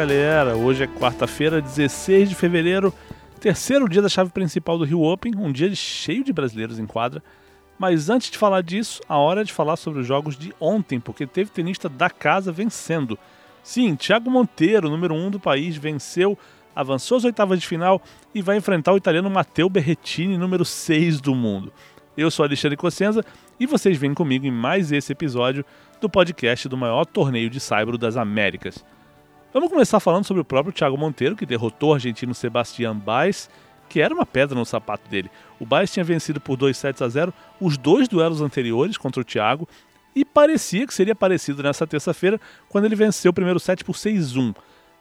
Galera, 0.00 0.56
hoje 0.56 0.82
é 0.82 0.86
quarta-feira, 0.86 1.60
16 1.60 2.30
de 2.30 2.34
fevereiro, 2.34 2.90
terceiro 3.38 3.86
dia 3.86 4.00
da 4.00 4.08
chave 4.08 4.30
principal 4.30 4.78
do 4.78 4.84
Rio 4.84 5.02
Open, 5.02 5.34
um 5.36 5.52
dia 5.52 5.74
cheio 5.74 6.24
de 6.24 6.32
brasileiros 6.32 6.78
em 6.78 6.86
quadra. 6.86 7.22
Mas 7.78 8.08
antes 8.08 8.30
de 8.30 8.38
falar 8.38 8.62
disso, 8.62 9.02
a 9.06 9.18
hora 9.18 9.42
é 9.42 9.44
de 9.44 9.52
falar 9.52 9.76
sobre 9.76 10.00
os 10.00 10.06
jogos 10.06 10.38
de 10.38 10.54
ontem, 10.58 10.98
porque 10.98 11.26
teve 11.26 11.50
tenista 11.50 11.86
da 11.86 12.08
casa 12.08 12.50
vencendo. 12.50 13.18
Sim, 13.62 13.94
Thiago 13.94 14.30
Monteiro, 14.30 14.88
número 14.88 15.12
1 15.12 15.26
um 15.26 15.30
do 15.32 15.38
país, 15.38 15.76
venceu, 15.76 16.38
avançou 16.74 17.18
às 17.18 17.24
oitavas 17.24 17.60
de 17.60 17.66
final 17.66 18.00
e 18.34 18.40
vai 18.40 18.56
enfrentar 18.56 18.94
o 18.94 18.96
italiano 18.96 19.28
Matteo 19.28 19.68
Berrettini, 19.68 20.38
número 20.38 20.64
6 20.64 21.20
do 21.20 21.34
mundo. 21.34 21.70
Eu 22.16 22.30
sou 22.30 22.46
Alexandre 22.46 22.78
Cossenza 22.78 23.22
e 23.60 23.66
vocês 23.66 23.98
vêm 23.98 24.14
comigo 24.14 24.46
em 24.46 24.50
mais 24.50 24.92
esse 24.92 25.12
episódio 25.12 25.62
do 26.00 26.08
podcast 26.08 26.70
do 26.70 26.76
maior 26.78 27.04
torneio 27.04 27.50
de 27.50 27.60
saibro 27.60 27.98
das 27.98 28.16
Américas. 28.16 28.82
Vamos 29.52 29.68
começar 29.68 29.98
falando 29.98 30.24
sobre 30.24 30.42
o 30.42 30.44
próprio 30.44 30.72
Thiago 30.72 30.96
Monteiro, 30.96 31.34
que 31.34 31.44
derrotou 31.44 31.90
o 31.90 31.94
argentino 31.94 32.32
Sebastián 32.32 32.96
Baez, 32.96 33.50
que 33.88 34.00
era 34.00 34.14
uma 34.14 34.24
pedra 34.24 34.56
no 34.56 34.64
sapato 34.64 35.10
dele. 35.10 35.28
O 35.58 35.66
Baez 35.66 35.90
tinha 35.90 36.04
vencido 36.04 36.40
por 36.40 36.56
2 36.56 36.76
sets 36.76 37.02
a 37.02 37.08
0 37.08 37.34
os 37.60 37.76
dois 37.76 38.06
duelos 38.06 38.40
anteriores 38.40 38.96
contra 38.96 39.20
o 39.20 39.24
Thiago 39.24 39.68
e 40.14 40.24
parecia 40.24 40.86
que 40.86 40.94
seria 40.94 41.16
parecido 41.16 41.64
nessa 41.64 41.84
terça-feira 41.84 42.40
quando 42.68 42.84
ele 42.84 42.94
venceu 42.94 43.30
o 43.30 43.34
primeiro 43.34 43.58
set 43.58 43.84
por 43.84 43.96
6-1. 43.96 44.54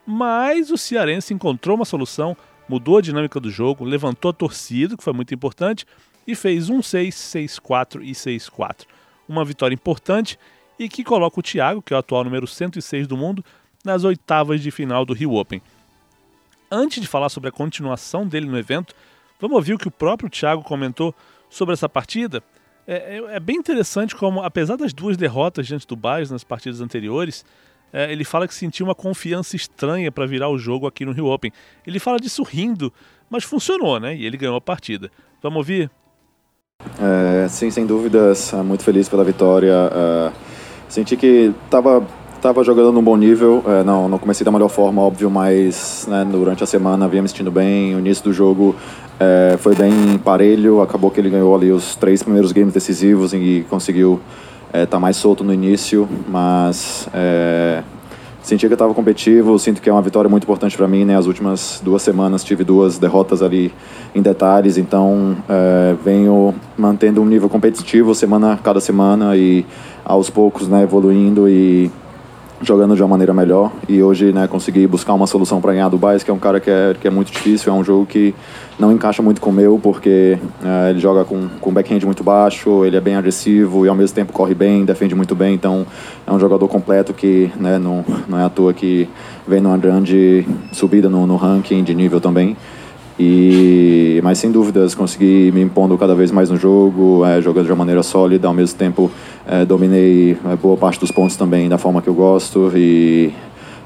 Mas 0.03 0.71
o 0.71 0.77
cearense 0.77 1.31
encontrou 1.31 1.75
uma 1.75 1.85
solução, 1.85 2.35
mudou 2.67 2.97
a 2.97 3.01
dinâmica 3.01 3.39
do 3.39 3.51
jogo, 3.51 3.85
levantou 3.85 4.31
a 4.31 4.33
torcida, 4.33 4.97
que 4.97 5.03
foi 5.03 5.13
muito 5.13 5.31
importante, 5.31 5.85
e 6.25 6.33
fez 6.33 6.71
1-6, 6.71 7.09
6-4 7.09 8.01
e 8.01 8.13
6-4. 8.13 8.87
Uma 9.27 9.45
vitória 9.45 9.75
importante 9.75 10.39
e 10.79 10.89
que 10.89 11.03
coloca 11.03 11.39
o 11.39 11.43
Thiago, 11.43 11.83
que 11.83 11.93
é 11.93 11.95
o 11.95 11.99
atual 11.99 12.23
número 12.23 12.47
106 12.47 13.05
do 13.05 13.15
mundo, 13.15 13.45
nas 13.83 14.03
oitavas 14.03 14.61
de 14.61 14.71
final 14.71 15.05
do 15.05 15.13
Rio 15.13 15.33
Open. 15.33 15.61
Antes 16.71 17.01
de 17.01 17.07
falar 17.07 17.29
sobre 17.29 17.49
a 17.49 17.51
continuação 17.51 18.27
dele 18.27 18.45
no 18.45 18.57
evento, 18.57 18.93
vamos 19.39 19.55
ouvir 19.55 19.73
o 19.73 19.77
que 19.77 19.87
o 19.87 19.91
próprio 19.91 20.29
Thiago 20.29 20.63
comentou 20.63 21.15
sobre 21.49 21.73
essa 21.73 21.89
partida. 21.89 22.43
É, 22.85 23.17
é, 23.17 23.35
é 23.35 23.39
bem 23.39 23.55
interessante 23.55 24.15
como, 24.15 24.41
apesar 24.41 24.75
das 24.75 24.93
duas 24.93 25.17
derrotas 25.17 25.67
diante 25.67 25.87
do 25.87 25.95
Baez 25.95 26.29
nas 26.29 26.43
partidas 26.43 26.81
anteriores, 26.81 27.45
é, 27.91 28.11
ele 28.11 28.23
fala 28.23 28.47
que 28.47 28.53
sentiu 28.53 28.85
uma 28.85 28.95
confiança 28.95 29.55
estranha 29.55 30.11
para 30.11 30.25
virar 30.25 30.49
o 30.49 30.57
jogo 30.57 30.85
aqui 30.85 31.05
no 31.05 31.11
Rio 31.11 31.25
Open. 31.25 31.51
Ele 31.85 31.99
fala 31.99 32.19
disso 32.19 32.43
rindo, 32.43 32.93
mas 33.29 33.43
funcionou, 33.43 33.99
né? 33.99 34.15
E 34.15 34.25
ele 34.25 34.37
ganhou 34.37 34.55
a 34.55 34.61
partida. 34.61 35.11
Vamos 35.41 35.57
ouvir? 35.57 35.89
É, 36.99 37.47
sim, 37.47 37.69
sem 37.71 37.85
dúvidas, 37.85 38.53
muito 38.65 38.83
feliz 38.83 39.09
pela 39.09 39.23
vitória. 39.23 39.73
Uh, 39.73 40.33
senti 40.87 41.17
que 41.17 41.53
estava 41.65 42.07
Tava 42.41 42.63
jogando 42.63 42.93
num 42.93 43.03
bom 43.03 43.17
nível, 43.17 43.61
é, 43.67 43.83
não, 43.83 44.07
não 44.07 44.17
comecei 44.17 44.45
da 44.45 44.51
melhor 44.51 44.69
forma, 44.69 45.01
óbvio, 45.01 45.29
mas 45.29 46.07
né, 46.09 46.25
durante 46.29 46.63
a 46.63 46.65
semana 46.65 47.05
vinha 47.05 47.21
me 47.21 47.27
sentindo 47.27 47.51
bem. 47.51 47.93
O 47.95 47.99
início 47.99 48.23
do 48.23 48.31
jogo 48.31 48.73
é, 49.19 49.57
foi 49.57 49.75
bem 49.75 50.17
parelho, 50.23 50.81
acabou 50.81 51.11
que 51.11 51.19
ele 51.19 51.29
ganhou 51.29 51.53
ali 51.53 51.69
os 51.69 51.97
três 51.97 52.23
primeiros 52.23 52.53
games 52.53 52.73
decisivos 52.73 53.33
e 53.33 53.65
conseguiu 53.69 54.21
estar 54.67 54.79
é, 54.79 54.85
tá 54.85 54.97
mais 54.97 55.17
solto 55.17 55.43
no 55.43 55.53
início, 55.53 56.07
mas 56.29 57.09
é, 57.13 57.83
senti 58.41 58.65
que 58.67 58.71
eu 58.71 58.75
estava 58.75 58.93
competitivo, 58.93 59.59
sinto 59.59 59.81
que 59.81 59.89
é 59.89 59.91
uma 59.91 60.01
vitória 60.01 60.29
muito 60.29 60.43
importante 60.43 60.77
para 60.77 60.87
mim. 60.87 61.03
Né? 61.03 61.17
As 61.17 61.25
últimas 61.25 61.81
duas 61.83 62.01
semanas 62.01 62.41
tive 62.41 62.63
duas 62.63 62.97
derrotas 62.97 63.41
ali 63.41 63.73
em 64.15 64.21
detalhes, 64.21 64.77
então 64.77 65.35
é, 65.49 65.93
venho 66.05 66.55
mantendo 66.77 67.21
um 67.21 67.25
nível 67.25 67.49
competitivo 67.49 68.15
semana 68.15 68.57
cada 68.63 68.79
semana 68.79 69.35
e 69.35 69.65
aos 70.05 70.29
poucos 70.29 70.69
né, 70.69 70.83
evoluindo 70.83 71.49
e 71.49 71.91
jogando 72.61 72.95
de 72.95 73.01
uma 73.01 73.07
maneira 73.07 73.33
melhor. 73.33 73.71
E 73.87 74.01
hoje 74.01 74.31
né, 74.31 74.47
consegui 74.47 74.85
buscar 74.87 75.13
uma 75.13 75.27
solução 75.27 75.61
para 75.61 75.73
ganhar 75.73 75.89
do 75.89 75.97
Baez, 75.97 76.23
que 76.23 76.31
é 76.31 76.33
um 76.33 76.39
cara 76.39 76.59
que 76.59 76.69
é, 76.69 76.95
que 76.99 77.07
é 77.07 77.11
muito 77.11 77.31
difícil, 77.31 77.71
é 77.71 77.75
um 77.75 77.83
jogo 77.83 78.05
que 78.05 78.33
não 78.77 78.91
encaixa 78.91 79.21
muito 79.21 79.41
com 79.41 79.49
o 79.49 79.53
meu, 79.53 79.79
porque 79.81 80.37
é, 80.63 80.89
ele 80.89 80.99
joga 80.99 81.25
com, 81.25 81.47
com 81.59 81.71
backhand 81.71 81.99
muito 82.05 82.23
baixo, 82.23 82.85
ele 82.85 82.95
é 82.95 83.01
bem 83.01 83.15
agressivo 83.15 83.85
e 83.85 83.89
ao 83.89 83.95
mesmo 83.95 84.15
tempo 84.15 84.31
corre 84.31 84.53
bem, 84.53 84.85
defende 84.85 85.15
muito 85.15 85.35
bem, 85.35 85.53
então 85.53 85.85
é 86.25 86.31
um 86.31 86.39
jogador 86.39 86.67
completo 86.67 87.13
que 87.13 87.51
né, 87.57 87.77
não, 87.77 88.05
não 88.27 88.39
é 88.39 88.43
à 88.43 88.49
toa 88.49 88.73
que 88.73 89.09
vem 89.47 89.59
numa 89.59 89.77
grande 89.77 90.47
subida 90.71 91.09
no, 91.09 91.25
no 91.27 91.35
ranking 91.35 91.83
de 91.83 91.93
nível 91.93 92.21
também. 92.21 92.55
E, 93.19 94.21
mas 94.23 94.37
sem 94.37 94.49
dúvidas 94.49 94.95
consegui 94.95 95.51
me 95.51 95.61
impondo 95.61 95.97
cada 95.97 96.15
vez 96.15 96.31
mais 96.31 96.49
no 96.49 96.55
jogo, 96.55 97.25
é, 97.25 97.41
jogando 97.41 97.65
de 97.65 97.71
uma 97.71 97.79
maneira 97.79 98.01
sólida, 98.01 98.47
ao 98.47 98.53
mesmo 98.53 98.77
tempo 98.77 99.11
é, 99.45 99.65
dominei 99.65 100.37
é, 100.45 100.55
boa 100.55 100.77
parte 100.77 101.01
dos 101.01 101.11
pontos 101.11 101.35
também 101.35 101.67
da 101.67 101.77
forma 101.77 102.01
que 102.01 102.07
eu 102.07 102.13
gosto 102.13 102.71
e 102.73 103.33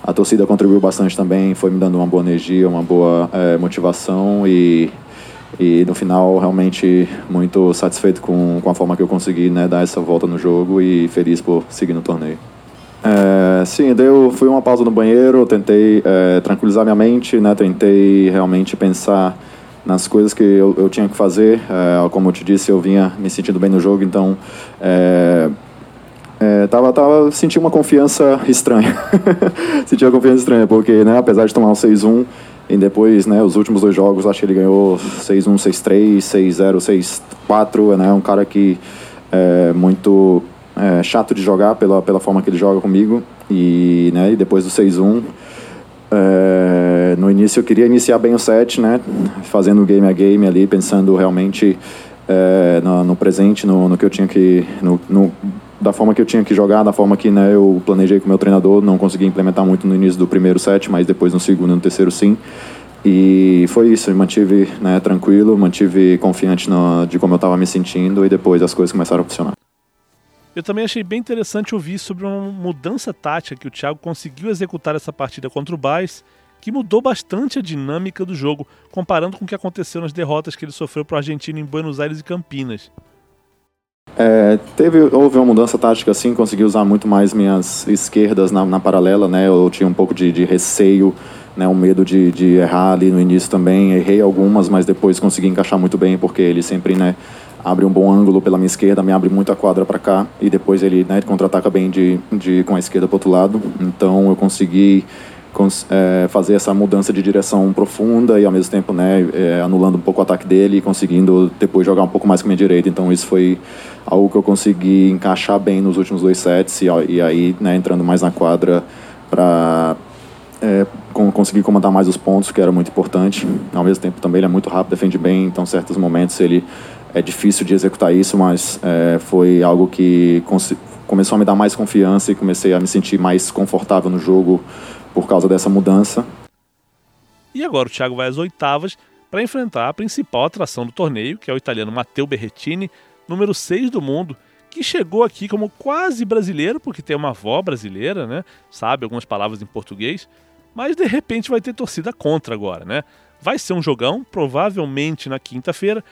a 0.03 0.13
torcida 0.13 0.45
contribuiu 0.45 0.79
bastante 0.79 1.17
também, 1.17 1.55
foi 1.55 1.71
me 1.71 1.79
dando 1.79 1.95
uma 1.95 2.05
boa 2.05 2.21
energia, 2.21 2.69
uma 2.69 2.83
boa 2.83 3.27
é, 3.33 3.57
motivação 3.57 4.45
e, 4.45 4.91
e 5.59 5.83
no 5.87 5.95
final 5.95 6.37
realmente 6.37 7.09
muito 7.27 7.73
satisfeito 7.73 8.21
com, 8.21 8.59
com 8.61 8.69
a 8.69 8.75
forma 8.75 8.95
que 8.95 9.01
eu 9.01 9.07
consegui 9.07 9.49
né, 9.49 9.67
dar 9.67 9.81
essa 9.81 9.99
volta 9.99 10.27
no 10.27 10.37
jogo 10.37 10.79
e 10.79 11.07
feliz 11.07 11.41
por 11.41 11.63
seguir 11.69 11.93
no 11.93 12.03
torneio. 12.03 12.37
É, 13.03 13.42
sim, 13.65 13.93
deu, 13.93 14.31
fui 14.31 14.47
uma 14.47 14.61
pausa 14.61 14.83
no 14.83 14.91
banheiro, 14.91 15.45
tentei 15.45 16.01
é, 16.05 16.39
tranquilizar 16.41 16.83
minha 16.83 16.95
mente, 16.95 17.39
né, 17.39 17.53
tentei 17.55 18.29
realmente 18.29 18.75
pensar 18.75 19.37
nas 19.85 20.07
coisas 20.07 20.33
que 20.33 20.43
eu, 20.43 20.73
eu 20.77 20.89
tinha 20.89 21.07
que 21.07 21.15
fazer. 21.15 21.59
É, 21.69 22.09
como 22.09 22.29
eu 22.29 22.33
te 22.33 22.43
disse, 22.43 22.71
eu 22.71 22.79
vinha 22.79 23.13
me 23.19 23.29
sentindo 23.29 23.59
bem 23.59 23.69
no 23.69 23.79
jogo, 23.79 24.03
então 24.03 24.37
é, 24.81 25.49
é, 26.39 26.67
tava, 26.67 26.91
tava 26.91 27.31
senti 27.31 27.59
uma 27.59 27.71
confiança 27.71 28.39
estranha. 28.47 28.95
senti 29.85 30.03
uma 30.03 30.11
confiança 30.11 30.39
estranha, 30.39 30.67
porque 30.67 31.03
né, 31.03 31.17
apesar 31.17 31.45
de 31.45 31.53
tomar 31.53 31.69
um 31.69 31.73
6-1 31.73 32.25
e 32.69 32.77
depois, 32.77 33.25
né, 33.25 33.43
os 33.43 33.55
últimos 33.55 33.81
dois 33.81 33.93
jogos, 33.93 34.25
acho 34.25 34.39
que 34.39 34.45
ele 34.45 34.55
ganhou 34.55 34.97
6-1, 34.97 35.55
6-3, 35.55 36.17
6-0, 36.17 37.21
6-4, 37.49 37.97
né, 37.97 38.11
um 38.13 38.21
cara 38.21 38.45
que 38.45 38.77
é 39.31 39.73
muito 39.73 40.41
é, 40.83 41.01
chato 41.01 41.33
de 41.33 41.41
jogar 41.41 41.75
pela, 41.75 42.01
pela 42.01 42.19
forma 42.19 42.41
que 42.41 42.49
ele 42.49 42.57
joga 42.57 42.81
comigo. 42.81 43.23
E, 43.49 44.11
né, 44.13 44.33
e 44.33 44.35
depois 44.35 44.65
do 44.65 44.69
6-1, 44.69 45.23
é, 46.11 47.15
no 47.17 47.31
início 47.31 47.59
eu 47.59 47.63
queria 47.63 47.85
iniciar 47.85 48.17
bem 48.17 48.33
o 48.33 48.39
set, 48.39 48.81
né, 48.81 48.99
fazendo 49.43 49.85
game 49.85 50.05
a 50.05 50.11
game 50.11 50.45
ali, 50.45 50.67
pensando 50.67 51.15
realmente 51.15 51.77
é, 52.27 52.81
no, 52.83 53.03
no, 53.03 53.15
presente, 53.15 53.65
no, 53.65 53.87
no, 53.87 53.97
que 53.97 54.05
eu 54.05 54.09
tinha 54.09 54.27
que. 54.27 54.65
No, 54.81 54.99
no, 55.09 55.31
da 55.79 55.91
forma 55.91 56.13
que 56.13 56.21
eu 56.21 56.25
tinha 56.25 56.43
que 56.43 56.55
jogar, 56.55 56.81
da 56.81 56.93
forma 56.93 57.17
que 57.17 57.29
né, 57.29 57.53
eu 57.53 57.81
planejei 57.85 58.19
com 58.19 58.25
o 58.25 58.29
meu 58.29 58.37
treinador. 58.37 58.81
Não 58.81 58.97
consegui 58.97 59.25
implementar 59.25 59.65
muito 59.65 59.85
no 59.85 59.93
início 59.93 60.17
do 60.17 60.25
primeiro 60.25 60.57
set, 60.57 60.89
mas 60.89 61.05
depois 61.05 61.33
no 61.33 61.39
segundo 61.39 61.71
e 61.71 61.75
no 61.75 61.81
terceiro 61.81 62.09
sim. 62.09 62.37
E 63.05 63.65
foi 63.67 63.89
isso, 63.89 64.09
eu 64.09 64.15
mantive 64.15 64.69
né, 64.81 64.97
tranquilo, 65.01 65.57
mantive 65.57 66.17
confiante 66.19 66.69
no, 66.69 67.05
de 67.05 67.19
como 67.19 67.33
eu 67.33 67.35
estava 67.35 67.57
me 67.57 67.67
sentindo 67.67 68.25
e 68.25 68.29
depois 68.29 68.61
as 68.61 68.73
coisas 68.73 68.93
começaram 68.93 69.21
a 69.21 69.25
funcionar. 69.25 69.53
Eu 70.55 70.61
também 70.61 70.85
achei 70.85 71.03
bem 71.03 71.19
interessante 71.19 71.73
ouvir 71.73 71.97
sobre 71.97 72.25
uma 72.25 72.51
mudança 72.51 73.11
tática 73.11 73.55
que 73.55 73.67
o 73.67 73.71
Thiago 73.71 73.99
conseguiu 73.99 74.49
executar 74.49 74.95
essa 74.95 75.11
partida 75.11 75.49
contra 75.49 75.73
o 75.73 75.77
Baez, 75.77 76.23
que 76.61 76.71
mudou 76.71 77.01
bastante 77.01 77.59
a 77.59 77.61
dinâmica 77.61 78.23
do 78.23 78.35
jogo, 78.35 78.67
comparando 78.91 79.37
com 79.37 79.45
o 79.45 79.47
que 79.47 79.55
aconteceu 79.55 79.99
nas 79.99 80.13
derrotas 80.13 80.55
que 80.55 80.63
ele 80.63 80.71
sofreu 80.71 81.03
para 81.03 81.15
o 81.15 81.17
Argentina 81.17 81.59
em 81.59 81.65
Buenos 81.65 81.99
Aires 81.99 82.19
e 82.19 82.23
Campinas. 82.23 82.91
É, 84.15 84.59
teve, 84.77 84.99
houve 85.01 85.37
uma 85.37 85.45
mudança 85.45 85.77
tática 85.77 86.11
assim, 86.11 86.35
consegui 86.35 86.63
usar 86.63 86.85
muito 86.85 87.07
mais 87.07 87.33
minhas 87.33 87.87
esquerdas 87.87 88.51
na, 88.51 88.63
na 88.63 88.79
paralela, 88.79 89.27
né? 89.27 89.47
Eu 89.47 89.69
tinha 89.71 89.87
um 89.87 89.93
pouco 89.93 90.13
de, 90.13 90.31
de 90.31 90.45
receio, 90.45 91.15
né? 91.57 91.67
Um 91.67 91.73
medo 91.73 92.05
de, 92.05 92.31
de 92.31 92.45
errar 92.57 92.93
ali 92.93 93.09
no 93.09 93.19
início 93.19 93.49
também. 93.49 93.93
Errei 93.93 94.21
algumas, 94.21 94.69
mas 94.69 94.85
depois 94.85 95.19
consegui 95.19 95.47
encaixar 95.47 95.79
muito 95.79 95.97
bem, 95.97 96.17
porque 96.17 96.41
ele 96.43 96.61
sempre, 96.61 96.95
né? 96.95 97.15
Abre 97.63 97.85
um 97.85 97.89
bom 97.89 98.11
ângulo 98.11 98.41
pela 98.41 98.57
minha 98.57 98.67
esquerda, 98.67 99.01
me 99.01 99.11
abre 99.11 99.29
muito 99.29 99.51
a 99.51 99.55
quadra 99.55 99.85
para 99.85 99.97
cá 99.97 100.27
e 100.41 100.49
depois 100.49 100.83
ele 100.83 101.05
né, 101.07 101.21
contra-ataca 101.21 101.69
bem 101.69 101.89
de, 101.89 102.19
de, 102.31 102.63
com 102.63 102.75
a 102.75 102.79
esquerda 102.79 103.07
para 103.07 103.15
outro 103.15 103.29
lado. 103.29 103.61
Então 103.79 104.29
eu 104.29 104.35
consegui 104.35 105.05
cons 105.53 105.85
é, 105.89 106.27
fazer 106.29 106.55
essa 106.55 106.73
mudança 106.73 107.13
de 107.13 107.21
direção 107.21 107.71
profunda 107.71 108.39
e 108.39 108.45
ao 108.45 108.51
mesmo 108.51 108.71
tempo 108.71 108.91
né, 108.91 109.25
é, 109.33 109.61
anulando 109.61 109.95
um 109.95 110.01
pouco 110.01 110.19
o 110.19 110.23
ataque 110.23 110.45
dele 110.45 110.77
e 110.77 110.81
conseguindo 110.81 111.51
depois 111.59 111.85
jogar 111.85 112.03
um 112.03 112.07
pouco 112.07 112.27
mais 112.27 112.41
com 112.41 112.47
a 112.47 112.49
minha 112.49 112.57
direita. 112.57 112.89
Então 112.89 113.11
isso 113.11 113.27
foi 113.27 113.57
algo 114.05 114.29
que 114.29 114.35
eu 114.35 114.43
consegui 114.43 115.09
encaixar 115.09 115.59
bem 115.59 115.79
nos 115.79 115.95
últimos 115.95 116.21
dois 116.21 116.37
sets 116.37 116.81
e, 116.81 116.87
e 117.07 117.21
aí 117.21 117.55
né, 117.61 117.75
entrando 117.75 118.03
mais 118.03 118.21
na 118.21 118.31
quadra 118.31 118.83
para 119.29 119.95
é, 120.61 120.85
conseguir 121.13 121.61
comandar 121.61 121.91
mais 121.91 122.07
os 122.07 122.17
pontos, 122.17 122.51
que 122.51 122.59
era 122.59 122.71
muito 122.71 122.89
importante. 122.89 123.47
Ao 123.73 123.83
mesmo 123.83 124.01
tempo 124.01 124.19
também 124.19 124.39
ele 124.39 124.45
é 124.45 124.49
muito 124.49 124.69
rápido, 124.69 124.91
defende 124.91 125.17
bem, 125.17 125.45
então 125.45 125.65
certos 125.65 125.95
momentos 125.95 126.39
ele 126.39 126.63
é 127.13 127.21
difícil 127.21 127.65
de 127.65 127.73
executar 127.73 128.13
isso, 128.13 128.37
mas 128.37 128.79
é, 128.83 129.19
foi 129.19 129.61
algo 129.61 129.87
que 129.87 130.43
começou 131.07 131.35
a 131.35 131.39
me 131.39 131.45
dar 131.45 131.55
mais 131.55 131.75
confiança 131.75 132.31
e 132.31 132.35
comecei 132.35 132.73
a 132.73 132.79
me 132.79 132.87
sentir 132.87 133.19
mais 133.19 133.51
confortável 133.51 134.09
no 134.09 134.17
jogo 134.17 134.63
por 135.13 135.27
causa 135.27 135.47
dessa 135.47 135.69
mudança. 135.69 136.25
E 137.53 137.63
agora 137.63 137.87
o 137.87 137.91
Thiago 137.91 138.15
vai 138.15 138.27
às 138.27 138.37
oitavas 138.37 138.97
para 139.29 139.43
enfrentar 139.43 139.89
a 139.89 139.93
principal 139.93 140.45
atração 140.45 140.85
do 140.85 140.91
torneio, 140.91 141.37
que 141.37 141.51
é 141.51 141.53
o 141.53 141.57
italiano 141.57 141.91
Matteo 141.91 142.25
Berrettini, 142.25 142.89
número 143.27 143.53
6 143.53 143.91
do 143.91 144.01
mundo, 144.01 144.35
que 144.69 144.83
chegou 144.83 145.23
aqui 145.23 145.47
como 145.47 145.69
quase 145.69 146.25
brasileiro, 146.25 146.79
porque 146.79 147.01
tem 147.01 147.15
uma 147.15 147.29
avó 147.29 147.61
brasileira, 147.61 148.25
né? 148.25 148.43
Sabe 148.71 149.03
algumas 149.03 149.23
palavras 149.23 149.61
em 149.61 149.65
português, 149.67 150.27
mas 150.73 150.95
de 150.95 151.05
repente 151.05 151.51
vai 151.51 151.61
ter 151.61 151.73
torcida 151.73 152.11
contra 152.11 152.55
agora, 152.55 152.85
né? 152.85 153.03
Vai 153.39 153.59
ser 153.59 153.73
um 153.73 153.83
jogão, 153.83 154.23
provavelmente 154.23 155.29
na 155.29 155.37
quinta-feira, 155.37 156.03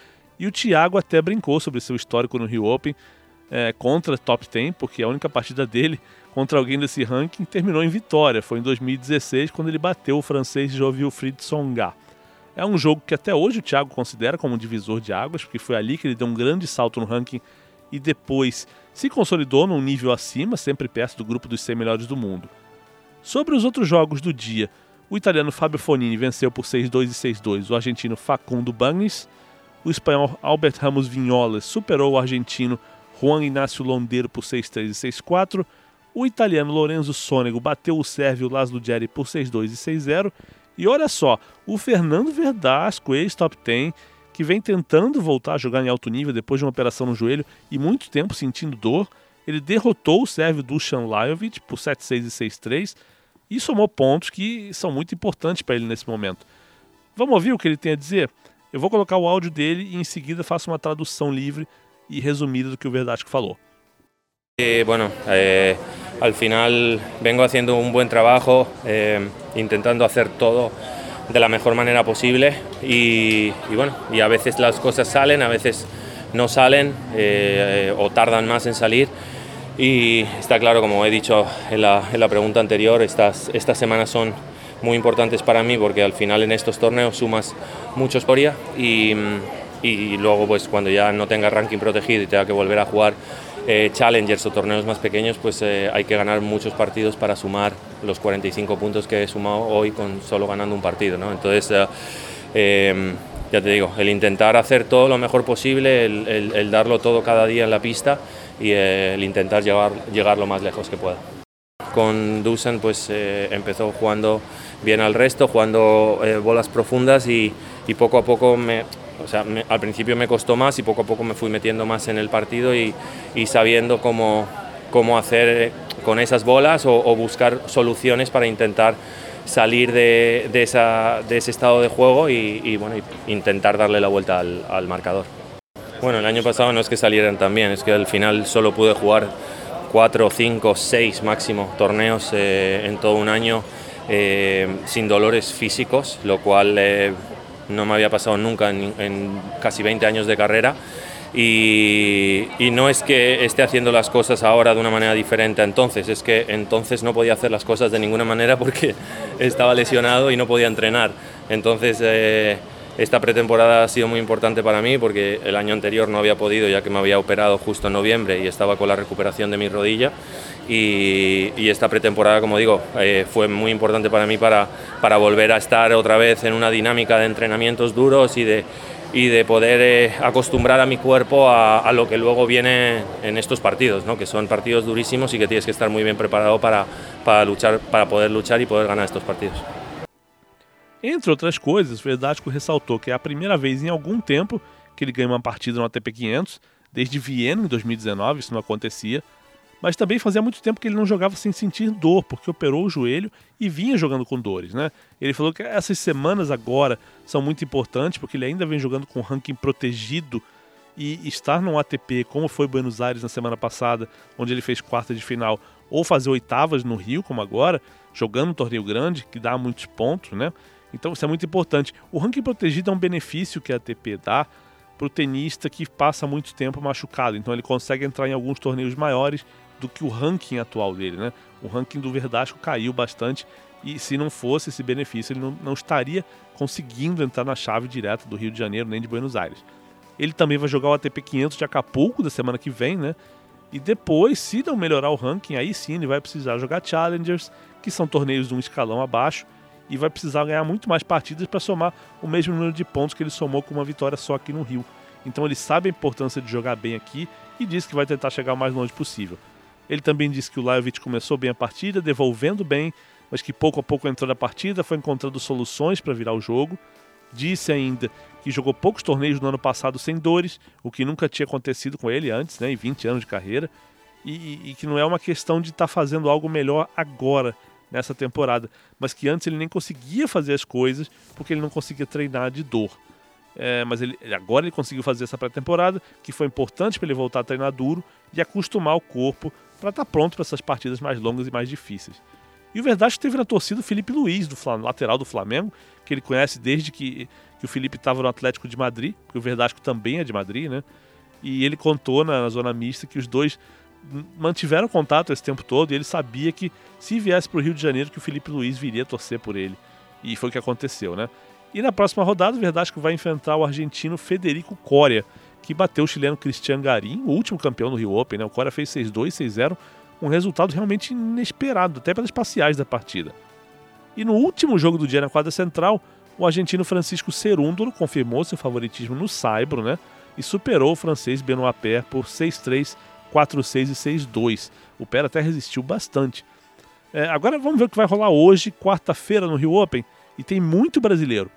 e 0.42 0.48
o 0.48 0.52
Thiago 0.52 0.98
até 0.98 1.22
brincou 1.22 1.60
sobre 1.60 1.80
seu 1.80 1.96
histórico 1.96 2.40
no 2.40 2.48
Rio 2.48 2.66
Open 2.66 2.96
é, 3.52 3.72
contra 3.74 4.18
top 4.18 4.48
10, 4.52 4.74
porque 4.76 5.04
a 5.04 5.08
única 5.08 5.30
partida 5.30 5.68
dele 5.68 6.00
contra 6.34 6.58
alguém 6.58 6.80
desse 6.80 7.04
ranking 7.04 7.46
terminou 7.46 7.84
em 7.84 7.90
vitória. 7.90 8.42
Foi 8.42 8.58
em 8.58 8.62
2016, 8.64 9.52
quando 9.52 9.68
ele 9.68 9.78
bateu 9.78 10.18
o 10.18 10.22
francês 10.24 10.72
Jovilfried 10.72 11.38
Tsonga. 11.38 11.94
É 12.56 12.66
um 12.66 12.76
jogo 12.76 13.04
que 13.06 13.14
até 13.14 13.36
hoje 13.36 13.60
o 13.60 13.62
Thiago 13.62 13.94
considera 13.94 14.36
como 14.36 14.56
um 14.56 14.58
divisor 14.58 15.00
de 15.00 15.14
águas, 15.14 15.44
porque 15.44 15.60
foi 15.60 15.76
ali 15.76 15.96
que 15.96 16.08
ele 16.08 16.16
deu 16.16 16.26
um 16.26 16.34
grande 16.34 16.66
salto 16.66 17.00
no 17.00 17.06
ranking 17.06 17.40
e 17.92 18.00
depois 18.00 18.68
se 18.96 19.12
consolidou 19.12 19.68
num 19.68 19.80
nível 19.80 20.12
acima, 20.12 20.58
sempre 20.58 20.88
perto 20.88 21.18
do 21.18 21.24
grupo 21.24 21.48
dos 21.48 21.62
100 21.62 21.76
melhores 21.76 22.08
do 22.08 22.18
mundo. 22.18 22.50
Sobre 23.22 23.56
os 23.56 23.64
outros 23.64 23.88
jogos 23.88 24.20
do 24.22 24.34
dia, 24.34 24.72
o 25.08 25.16
italiano 25.16 25.52
Fabio 25.52 25.78
Fonini 25.78 26.18
venceu 26.18 26.50
por 26.50 26.66
6-2 26.66 27.04
e 27.04 27.34
6-2 27.36 27.70
o 27.70 27.76
argentino 27.76 28.18
Facundo 28.18 28.74
Bagnis, 28.74 29.30
o 29.84 29.90
espanhol 29.90 30.38
Albert 30.42 30.76
Ramos 30.80 31.08
Vinholas 31.08 31.66
superou 31.66 32.14
o 32.14 32.18
argentino 32.18 32.80
Juan 33.20 33.44
Inácio 33.44 33.84
Londeiro 33.84 34.30
por 34.30 34.44
6-3 34.44 34.86
e 34.86 35.12
6-4, 35.12 35.66
o 36.14 36.26
italiano 36.26 36.72
Lorenzo 36.72 37.14
Sonego 37.14 37.60
bateu 37.60 37.98
o 37.98 38.04
sérvio 38.04 38.50
Laszlo 38.50 38.82
Jerry 38.84 39.08
por 39.08 39.26
6-2 39.26 39.66
e 39.66 39.98
6-0, 39.98 40.32
e 40.78 40.88
olha 40.88 41.08
só, 41.08 41.38
o 41.66 41.78
Fernando 41.78 42.32
Verdasco, 42.32 43.14
ex-top 43.14 43.58
10, 43.64 43.94
que 44.34 44.44
vem 44.44 44.62
tentando 44.62 45.22
voltar 45.22 45.54
a 45.54 45.58
jogar 45.58 45.84
em 45.86 45.90
alto 45.90 46.10
nível 46.10 46.34
depois 46.34 46.60
de 46.60 46.66
uma 46.66 46.70
operação 46.70 47.06
no 47.06 47.16
joelho 47.16 47.46
e 47.70 47.78
muito 47.78 48.10
tempo 48.10 48.34
sentindo 48.34 48.76
dor, 48.76 49.08
ele 49.46 49.60
derrotou 49.60 50.24
o 50.24 50.28
sérvio 50.28 50.64
Dusan 50.64 51.06
Lajovic 51.06 51.60
por 51.62 51.78
7-6 51.78 52.18
e 52.18 52.50
6-3 52.50 52.96
e 53.50 53.60
somou 53.60 53.88
pontos 53.88 54.30
que 54.30 54.74
são 54.74 54.92
muito 54.92 55.14
importantes 55.14 55.62
para 55.62 55.76
ele 55.76 55.86
nesse 55.86 56.08
momento. 56.08 56.46
Vamos 57.16 57.36
ouvir 57.36 57.52
o 57.52 57.58
que 57.58 57.68
ele 57.68 57.78
tem 57.78 57.92
a 57.92 57.96
dizer? 57.96 58.30
Eu 58.74 58.80
vou 58.80 58.90
colocar 58.90 59.18
o 59.18 59.28
áudio 59.28 59.52
dele 59.52 59.84
e 59.84 59.96
em 59.98 60.04
seguida 60.04 60.44
faço 60.44 60.72
uma 60.72 60.80
tradução 60.80 61.30
livre 61.30 61.68
e 62.10 62.22
resumida 62.22 62.70
do 62.70 62.78
que 62.78 62.88
o 62.88 62.92
Verdasco 62.92 63.30
falou. 63.30 63.58
Eh, 64.58 64.84
bueno, 64.86 65.12
eh, 65.28 65.76
al 66.22 66.34
final 66.34 66.72
vengo 67.22 67.44
haciendo 67.44 67.76
un 67.76 67.92
buen 67.92 68.08
trabajo, 68.08 68.68
eh, 68.86 69.28
intentando 69.56 70.06
hacer 70.06 70.30
todo 70.30 70.72
de 71.28 71.40
la 71.40 71.50
mejor 71.50 71.76
manera 71.76 72.04
posible 72.04 72.54
y, 72.82 73.52
y, 73.70 73.76
bueno, 73.76 73.94
y 74.12 74.22
a 74.22 74.28
veces 74.28 74.58
las 74.60 74.80
cosas 74.80 75.08
salen, 75.08 75.42
a 75.42 75.50
veces 75.50 75.86
no 76.34 76.48
salen 76.48 76.94
eh, 77.16 77.94
o 77.98 78.10
tardan 78.10 78.48
más 78.48 78.66
en 78.68 78.74
salir. 78.74 79.10
Y 79.78 80.22
está 80.40 80.60
claro, 80.60 80.80
como 80.80 81.06
he 81.06 81.10
dicho 81.10 81.46
en 81.70 81.82
la, 81.82 82.04
en 82.14 82.20
la 82.20 82.30
pregunta 82.30 82.60
anterior, 82.62 83.02
estas, 83.02 83.50
estas 83.54 83.78
semanas 83.78 84.10
son 84.10 84.34
muy 84.82 84.96
importantes 84.96 85.44
para 85.44 85.64
mí 85.64 85.78
porque 85.78 86.04
al 86.04 86.14
final 86.14 86.44
en 86.44 86.52
estos 86.52 86.80
torneos 86.80 87.18
sumas 87.18 87.56
mucho 87.96 88.18
historia 88.18 88.54
y, 88.78 89.14
y 89.82 90.18
luego 90.18 90.48
pues 90.48 90.68
cuando 90.68 90.90
ya 90.90 91.12
no 91.12 91.28
tenga 91.28 91.50
ranking 91.50 91.78
protegido 91.78 92.24
y 92.24 92.28
tenga 92.28 92.46
que 92.46 92.54
volver 92.54 92.80
a 92.80 92.86
jugar 92.86 93.14
eh, 93.68 93.92
challengers 93.94 94.46
o 94.46 94.52
torneos 94.52 94.86
más 94.86 94.98
pequeños, 94.98 95.38
pues 95.38 95.62
eh, 95.62 95.90
hay 95.94 96.04
que 96.04 96.16
ganar 96.16 96.42
muchos 96.42 96.74
partidos 96.74 97.16
para 97.16 97.36
sumar 97.36 97.74
los 98.04 98.20
45 98.20 98.78
puntos 98.78 99.08
que 99.08 99.24
he 99.24 99.28
sumado 99.28 99.68
hoy 99.68 99.92
con 99.92 100.22
solo 100.22 100.48
ganando 100.48 100.74
un 100.74 100.82
partido. 100.82 101.18
¿no? 101.18 101.32
Entonces, 101.32 101.88
eh, 102.56 103.14
ya 103.52 103.62
te 103.62 103.70
digo, 103.70 103.92
el 103.98 104.10
intentar 104.10 104.56
hacer 104.56 104.86
todo 104.86 105.10
lo 105.10 105.18
mejor 105.18 105.44
posible, 105.44 106.06
el, 106.06 106.28
el, 106.28 106.56
el 106.56 106.72
darlo 106.72 107.00
todo 107.00 107.22
cada 107.22 107.46
día 107.46 107.66
en 107.66 107.70
la 107.70 107.82
pista 107.82 108.18
y 108.62 108.72
eh, 108.72 109.16
el 109.16 109.24
intentar 109.24 109.64
llegar, 109.64 109.92
llegar 110.14 110.38
lo 110.38 110.46
más 110.46 110.62
lejos 110.62 110.90
que 110.90 110.98
pueda. 110.98 111.18
Con 111.94 112.44
Dusan 112.44 112.80
pues 112.80 113.08
eh, 113.10 113.50
empezó 113.52 113.92
jugando 113.92 114.42
bien 114.84 115.02
al 115.02 115.14
resto, 115.14 115.48
jugando 115.48 116.22
bolas 116.44 116.70
profundas 116.70 117.28
y, 117.28 117.54
y 117.88 117.94
poco 117.94 118.18
a 118.18 118.24
poco 118.24 118.58
me, 118.58 118.84
o 119.24 119.28
sea, 119.28 119.46
al 119.70 119.80
principio 119.80 120.16
me 120.16 120.28
costó 120.28 120.56
más 120.56 120.78
y 120.80 120.84
poco 120.84 121.02
a 121.02 121.06
poco 121.06 121.24
me 121.24 121.34
fui 121.34 121.50
metiendo 121.50 121.86
más 121.86 122.08
en 122.08 122.18
el 122.18 122.30
partido 122.30 122.76
y, 122.76 122.94
y 123.36 123.46
sabiendo 123.46 124.00
cómo, 124.00 124.48
cómo, 124.90 125.18
hacer 125.18 125.72
con 126.04 126.20
esas 126.20 126.44
bolas 126.44 126.86
o, 126.86 127.16
buscar 127.16 127.60
soluciones 127.68 128.30
para 128.30 128.48
intentar 128.48 128.96
salir 129.46 129.92
de, 129.92 130.50
de, 130.52 130.64
esa, 130.64 131.22
de, 131.28 131.38
ese 131.38 131.52
estado 131.52 131.82
de 131.82 131.88
juego 131.88 132.30
y, 132.30 132.62
y 132.64 132.78
bueno, 132.78 132.96
intentar 133.28 133.78
darle 133.78 134.00
la 134.00 134.08
vuelta 134.08 134.40
al, 134.40 134.64
al, 134.70 134.88
marcador. 134.88 135.26
Bueno, 136.02 136.20
el 136.20 136.26
año 136.26 136.42
pasado 136.42 136.74
no 136.74 136.80
es 136.80 136.90
que 136.90 136.98
salieran 136.98 137.38
tan 137.38 137.54
bien, 137.54 137.72
es 137.72 137.84
que 137.84 137.92
al 137.92 138.08
final 138.08 138.46
solo 138.46 138.74
pude 138.74 138.94
jugar 138.94 139.28
cuatro, 139.92 140.30
cinco, 140.30 140.76
seis 140.76 141.22
máximo 141.22 141.74
torneos 141.78 142.32
eh, 142.34 142.84
en 142.86 142.98
todo 142.98 143.16
un 143.16 143.30
año 143.30 143.64
eh, 144.14 144.68
sin 144.84 145.08
dolores 145.08 145.54
físicos, 145.54 146.20
lo 146.26 146.40
cual 146.40 146.76
eh, 146.78 147.14
no 147.70 147.86
me 147.86 147.94
había 147.94 148.10
pasado 148.10 148.36
nunca 148.36 148.70
en, 148.70 149.40
casi 149.62 149.84
20 149.84 150.06
años 150.06 150.28
de 150.28 150.36
carrera. 150.36 150.76
Y, 151.34 152.50
y, 152.60 152.72
no 152.72 152.90
es 152.90 153.04
que 153.04 153.46
esté 153.46 153.64
haciendo 153.64 153.94
las 153.94 154.10
cosas 154.10 154.44
ahora 154.44 154.74
de 154.74 154.82
una 154.82 154.90
manera 154.90 155.14
diferente 155.14 155.62
a 155.62 155.64
entonces, 155.64 156.10
es 156.10 156.24
que 156.24 156.44
entonces 156.50 157.04
no 157.04 157.14
podía 157.14 157.32
hacer 157.32 157.52
las 157.52 157.64
cosas 157.64 157.90
de 157.90 158.00
ninguna 158.00 158.26
manera 158.26 158.58
porque 158.58 158.96
estaba 159.40 159.74
lesionado 159.74 160.30
y 160.30 160.36
no 160.36 160.46
podía 160.46 160.68
entrenar. 160.68 161.12
Entonces 161.48 162.00
eh, 162.02 162.58
esta 162.98 163.22
pretemporada 163.22 163.86
ha 163.86 163.88
sido 163.88 164.10
muy 164.10 164.20
importante 164.20 164.62
para 164.62 164.82
mí 164.82 164.98
porque 164.98 165.40
el 165.46 165.56
año 165.56 165.74
anterior 165.74 166.10
no 166.10 166.18
había 166.18 166.36
podido 166.36 166.68
ya 166.68 166.82
que 166.82 166.90
me 166.90 167.00
había 167.00 167.18
operado 167.18 167.58
justo 167.58 167.88
en 167.88 167.94
noviembre 167.94 168.44
y 168.44 168.48
estaba 168.48 168.76
con 168.76 168.90
la 168.90 168.98
recuperación 168.98 169.52
de 169.52 169.58
mi 169.58 169.70
rodilla. 169.70 170.12
Y, 170.68 171.70
esta 171.70 171.90
pretemporada, 171.90 172.40
como 172.40 172.58
digo, 172.58 172.82
eh, 172.98 173.26
fue 173.30 173.48
muy 173.48 173.72
importante 173.72 174.10
para 174.10 174.26
mí 174.26 174.38
para, 174.38 174.68
para 175.02 175.18
volver 175.18 175.52
a 175.52 175.58
estar 175.58 175.92
otra 175.94 176.18
vez 176.18 176.44
en 176.44 176.54
una 176.54 176.70
dinámica 176.70 177.18
de 177.18 177.26
entrenamientos 177.26 177.96
duros 177.96 178.38
y 178.38 178.44
de, 178.44 178.64
y 179.14 179.28
de 179.28 179.44
poder 179.44 179.80
eh, 179.82 180.14
acostumbrar 180.22 180.80
a 180.80 180.86
mi 180.86 180.98
cuerpo 180.98 181.50
a, 181.50 181.92
lo 181.92 182.08
que 182.08 182.18
luego 182.18 182.46
viene 182.46 183.04
en 183.24 183.38
estos 183.38 183.60
partidos, 183.60 184.06
¿no? 184.06 184.18
que 184.18 184.26
son 184.26 184.48
partidos 184.48 184.86
durísimos 184.86 185.34
y 185.34 185.40
que 185.40 185.48
tienes 185.48 185.66
que 185.66 185.72
estar 185.72 185.90
muy 185.90 186.04
bien 186.04 186.16
preparado 186.16 186.60
para, 186.60 186.86
para, 187.26 187.44
luchar, 187.44 187.80
para 187.80 188.08
poder 188.08 188.32
luchar 188.32 188.62
y 188.62 188.66
poder 188.66 188.88
ganar 188.88 189.06
estos 189.06 189.24
partidos. 189.24 189.58
Entre 191.04 191.32
outras 191.32 191.58
coisas, 191.58 192.00
o 192.00 192.04
Verdático 192.04 192.52
ressaltou 192.52 193.00
que 193.00 193.10
é 193.10 193.14
a 193.14 193.20
primeira 193.20 193.58
vez 193.58 193.84
em 193.84 193.90
algum 193.90 194.22
tempo 194.22 194.62
que 194.96 195.04
ele 195.04 195.12
ganha 195.12 195.28
uma 195.28 195.42
partida 195.42 195.80
no 195.80 195.86
ATP 195.86 196.12
500, 196.12 196.62
desde 196.94 197.18
Viena 197.18 197.64
em 197.64 197.68
2019, 197.68 198.40
isso 198.40 198.54
não 198.54 198.60
acontecia, 198.60 199.24
mas 199.82 199.96
também 199.96 200.20
fazia 200.20 200.42
muito 200.42 200.62
tempo 200.62 200.80
que 200.80 200.88
ele 200.88 200.96
não 200.96 201.06
jogava 201.06 201.36
sem 201.36 201.52
sentir 201.52 201.90
dor, 201.90 202.24
porque 202.24 202.50
operou 202.50 202.86
o 202.86 202.90
joelho 202.90 203.32
e 203.60 203.68
vinha 203.68 203.98
jogando 203.98 204.26
com 204.26 204.40
dores, 204.40 204.74
né? 204.74 204.92
Ele 205.20 205.34
falou 205.34 205.52
que 205.52 205.64
essas 205.64 205.98
semanas 205.98 206.52
agora 206.52 207.00
são 207.26 207.42
muito 207.42 207.64
importantes, 207.64 208.20
porque 208.20 208.38
ele 208.38 208.46
ainda 208.46 208.66
vem 208.66 208.80
jogando 208.80 209.08
com 209.08 209.22
ranking 209.22 209.56
protegido 209.56 210.42
e 210.96 211.28
estar 211.28 211.62
no 211.62 211.80
ATP, 211.80 212.26
como 212.26 212.48
foi 212.48 212.68
Buenos 212.68 213.02
Aires 213.02 213.24
na 213.24 213.30
semana 213.30 213.58
passada, 213.58 214.08
onde 214.38 214.54
ele 214.54 214.62
fez 214.62 214.82
quarta 214.82 215.16
de 215.16 215.22
final, 215.22 215.60
ou 215.90 216.04
fazer 216.04 216.30
oitavas 216.30 216.84
no 216.84 216.96
Rio, 216.96 217.24
como 217.24 217.42
agora, 217.42 217.82
jogando 218.14 218.52
um 218.52 218.54
torneio 218.54 218.84
grande, 218.84 219.26
que 219.32 219.40
dá 219.40 219.58
muitos 219.58 219.86
pontos, 219.86 220.32
né? 220.34 220.54
Então 220.94 221.14
isso 221.14 221.24
é 221.24 221.28
muito 221.28 221.46
importante. 221.46 221.94
O 222.12 222.20
ranking 222.20 222.42
protegido 222.42 222.92
é 222.92 222.94
um 222.94 222.98
benefício 222.98 223.62
que 223.62 223.72
a 223.72 223.78
ATP 223.78 224.18
dá 224.18 224.46
para 224.98 225.08
o 225.08 225.10
tenista 225.10 225.70
que 225.70 225.90
passa 225.90 226.28
muito 226.28 226.54
tempo 226.54 226.80
machucado. 226.82 227.36
Então 227.36 227.54
ele 227.54 227.64
consegue 227.64 228.06
entrar 228.06 228.28
em 228.28 228.34
alguns 228.34 228.60
torneios 228.60 228.94
maiores 228.94 229.46
do 229.82 229.90
que 229.90 230.04
o 230.04 230.08
ranking 230.08 230.60
atual 230.60 230.96
dele, 230.96 231.18
né? 231.18 231.34
O 231.62 231.68
ranking 231.68 232.00
do 232.00 232.12
Verdasco 232.12 232.60
caiu 232.60 232.94
bastante 232.94 233.46
e 233.84 233.98
se 233.98 234.16
não 234.16 234.30
fosse 234.30 234.70
esse 234.70 234.84
benefício, 234.84 235.34
ele 235.34 235.40
não, 235.40 235.58
não 235.64 235.74
estaria 235.74 236.24
conseguindo 236.56 237.24
entrar 237.24 237.44
na 237.44 237.56
chave 237.56 237.88
direta 237.88 238.30
do 238.30 238.36
Rio 238.36 238.52
de 238.52 238.60
Janeiro 238.60 238.88
nem 238.88 239.02
de 239.02 239.08
Buenos 239.08 239.36
Aires. 239.36 239.66
Ele 240.20 240.32
também 240.32 240.58
vai 240.58 240.70
jogar 240.70 240.90
o 240.90 240.94
ATP 240.94 241.22
500 241.22 241.58
de 241.58 241.66
Acapulco 241.66 242.22
da 242.22 242.30
semana 242.30 242.58
que 242.60 242.70
vem, 242.70 242.96
né? 242.96 243.16
E 243.74 243.80
depois, 243.80 244.38
se 244.38 244.64
não 244.66 244.78
melhorar 244.78 245.10
o 245.10 245.16
ranking, 245.16 245.56
aí 245.56 245.74
sim 245.74 245.96
ele 245.96 246.06
vai 246.06 246.22
precisar 246.22 246.60
jogar 246.60 246.86
Challengers, 246.86 247.52
que 247.82 247.90
são 247.90 248.06
torneios 248.06 248.50
de 248.50 248.54
um 248.54 248.60
escalão 248.60 249.02
abaixo, 249.02 249.46
e 249.90 249.98
vai 249.98 250.10
precisar 250.10 250.46
ganhar 250.46 250.64
muito 250.64 250.88
mais 250.88 251.02
partidas 251.02 251.48
para 251.48 251.60
somar 251.60 251.94
o 252.22 252.28
mesmo 252.28 252.54
número 252.54 252.72
de 252.72 252.84
pontos 252.84 253.16
que 253.16 253.24
ele 253.24 253.30
somou 253.30 253.64
com 253.64 253.74
uma 253.74 253.84
vitória 253.84 254.18
só 254.18 254.36
aqui 254.36 254.54
no 254.54 254.62
Rio. 254.62 254.86
Então 255.26 255.46
ele 255.46 255.56
sabe 255.56 255.90
a 255.90 255.92
importância 255.92 256.42
de 256.42 256.52
jogar 256.52 256.76
bem 256.76 256.96
aqui 256.96 257.28
e 257.60 257.66
diz 257.66 257.86
que 257.86 257.96
vai 257.96 258.06
tentar 258.06 258.30
chegar 258.30 258.54
o 258.54 258.58
mais 258.58 258.74
longe 258.74 258.92
possível. 258.94 259.38
Ele 259.92 260.00
também 260.00 260.32
disse 260.32 260.50
que 260.50 260.58
o 260.58 260.64
Lajovic 260.64 261.02
começou 261.02 261.38
bem 261.38 261.50
a 261.50 261.54
partida, 261.54 262.02
devolvendo 262.02 262.64
bem, 262.64 262.94
mas 263.30 263.42
que 263.42 263.52
pouco 263.52 263.82
a 263.82 263.84
pouco 263.84 264.08
entrou 264.08 264.26
na 264.26 264.34
partida, 264.34 264.86
foi 264.86 264.96
encontrando 264.96 265.38
soluções 265.38 266.00
para 266.00 266.14
virar 266.14 266.32
o 266.34 266.40
jogo. 266.40 266.80
Disse 267.34 267.74
ainda 267.74 268.10
que 268.42 268.50
jogou 268.50 268.74
poucos 268.74 269.04
torneios 269.04 269.42
no 269.42 269.50
ano 269.50 269.60
passado 269.60 270.00
sem 270.00 270.18
dores, 270.18 270.62
o 270.82 270.90
que 270.90 271.04
nunca 271.04 271.28
tinha 271.28 271.46
acontecido 271.46 271.98
com 271.98 272.10
ele 272.10 272.32
antes, 272.32 272.58
né, 272.58 272.72
em 272.72 272.76
20 272.78 273.06
anos 273.10 273.20
de 273.20 273.28
carreira, 273.28 273.70
e, 274.24 274.72
e 274.72 274.76
que 274.76 274.88
não 274.88 274.98
é 274.98 275.04
uma 275.04 275.20
questão 275.20 275.60
de 275.60 275.72
estar 275.72 275.88
tá 275.88 275.88
fazendo 275.90 276.30
algo 276.30 276.48
melhor 276.48 276.88
agora, 276.96 277.54
nessa 277.92 278.16
temporada, 278.16 278.70
mas 278.98 279.14
que 279.14 279.28
antes 279.28 279.46
ele 279.46 279.58
nem 279.58 279.68
conseguia 279.68 280.26
fazer 280.26 280.54
as 280.54 280.64
coisas 280.64 281.12
porque 281.36 281.54
ele 281.54 281.60
não 281.60 281.70
conseguia 281.70 282.06
treinar 282.06 282.50
de 282.50 282.64
dor. 282.64 282.90
é, 283.58 283.84
mas 283.84 284.02
ele, 284.02 284.18
agora 284.34 284.64
ele 284.64 284.72
conseguiu 284.72 285.04
fazer 285.04 285.26
essa 285.26 285.38
pré-temporada, 285.38 286.02
que 286.24 286.32
foi 286.32 286.48
importante 286.48 286.98
para 286.98 287.08
ele 287.08 287.14
voltar 287.14 287.42
a 287.42 287.44
treinar 287.44 287.74
duro 287.74 288.02
e 288.34 288.40
acostumar 288.40 288.96
o 288.96 289.02
corpo 289.02 289.52
para 289.82 289.90
estar 289.90 290.06
tá 290.06 290.10
pronto 290.10 290.36
para 290.36 290.44
essas 290.44 290.62
partidas 290.62 291.02
mais 291.02 291.20
longas 291.20 291.48
e 291.48 291.52
mais 291.52 291.68
difíceis. 291.68 292.22
E 292.74 292.80
o 292.80 292.84
verdade 292.84 293.20
teve 293.20 293.38
na 293.38 293.44
torcida 293.44 293.82
o 293.82 293.84
Felipe 293.84 294.14
Luiz, 294.14 294.48
do 294.48 294.56
lateral 294.82 295.18
do 295.18 295.26
Flamengo, 295.26 295.74
que 296.06 296.14
ele 296.14 296.22
conhece 296.22 296.58
desde 296.58 296.92
que, 296.92 297.28
que 297.60 297.66
o 297.66 297.68
Felipe 297.68 297.98
estava 297.98 298.22
no 298.22 298.30
Atlético 298.30 298.68
de 298.68 298.78
Madrid, 298.78 299.14
porque 299.26 299.38
o 299.38 299.42
Verdasco 299.42 299.82
também 299.82 300.20
é 300.20 300.24
de 300.24 300.32
Madrid, 300.32 300.70
né? 300.70 300.84
E 301.44 301.66
ele 301.66 301.76
contou 301.76 302.24
na, 302.24 302.44
na 302.44 302.50
zona 302.50 302.72
mista 302.72 303.06
que 303.06 303.20
os 303.20 303.28
dois 303.28 303.60
mantiveram 304.38 304.88
contato 304.88 305.34
esse 305.34 305.44
tempo 305.44 305.64
todo 305.64 305.92
e 305.92 305.96
ele 305.96 306.04
sabia 306.04 306.52
que 306.52 306.72
se 307.00 307.20
viesse 307.20 307.48
para 307.48 307.60
o 307.60 307.62
Rio 307.62 307.74
de 307.74 307.82
Janeiro 307.82 308.10
que 308.10 308.18
o 308.18 308.22
Felipe 308.22 308.50
Luiz 308.50 308.78
viria 308.78 309.06
torcer 309.06 309.40
por 309.40 309.56
ele. 309.56 309.78
E 310.24 310.36
foi 310.36 310.50
o 310.50 310.52
que 310.52 310.58
aconteceu, 310.58 311.16
né? 311.16 311.30
E 311.74 311.82
na 311.82 311.92
próxima 311.92 312.24
rodada, 312.24 312.58
o 312.58 312.60
Verdasco 312.60 313.00
vai 313.00 313.14
enfrentar 313.14 313.56
o 313.56 313.64
argentino 313.64 314.18
Federico 314.18 314.76
Coria, 314.78 315.26
que 315.62 315.74
bateu 315.74 316.04
o 316.04 316.08
chileno 316.08 316.36
Cristian 316.36 316.82
Garim, 316.82 317.22
o 317.26 317.32
último 317.32 317.60
campeão 317.60 317.90
do 317.90 317.96
Rio 317.96 318.14
Open. 318.14 318.40
Né? 318.40 318.46
O 318.46 318.50
Coria 318.50 318.72
fez 318.72 318.90
6-2, 318.90 319.28
6-0, 319.28 319.78
um 320.22 320.28
resultado 320.28 320.72
realmente 320.72 321.14
inesperado, 321.14 322.00
até 322.00 322.14
pelas 322.14 322.32
parciais 322.32 322.78
da 322.78 322.86
partida. 322.86 323.34
E 324.16 324.26
no 324.26 324.34
último 324.34 324.78
jogo 324.78 324.98
do 324.98 325.08
dia 325.08 325.22
na 325.22 325.30
quadra 325.30 325.52
central, 325.52 326.02
o 326.38 326.46
argentino 326.46 326.84
Francisco 326.84 327.32
Cerúndolo 327.32 327.92
confirmou 327.92 328.44
seu 328.44 328.58
favoritismo 328.58 329.16
no 329.16 329.28
Saibro, 329.28 329.84
né? 329.84 329.98
E 330.38 330.44
superou 330.44 330.94
o 330.94 330.96
francês 330.96 331.42
Benoit 331.42 331.78
Paire 331.82 332.06
por 332.10 332.26
6-3, 332.26 332.96
4-6 333.34 333.90
e 333.90 334.26
6-2. 334.28 334.72
O 335.00 335.06
Paire 335.06 335.28
até 335.28 335.42
resistiu 335.42 335.84
bastante. 335.84 336.46
É, 337.14 337.28
agora 337.28 337.60
vamos 337.60 337.78
ver 337.78 337.86
o 337.86 337.90
que 337.90 337.98
vai 337.98 338.06
rolar 338.06 338.30
hoje, 338.30 338.72
quarta-feira, 338.72 339.48
no 339.48 339.56
Rio 339.56 339.74
Open. 339.74 340.06
E 340.38 340.44
tem 340.44 340.60
muito 340.60 341.02
brasileiro. 341.02 341.52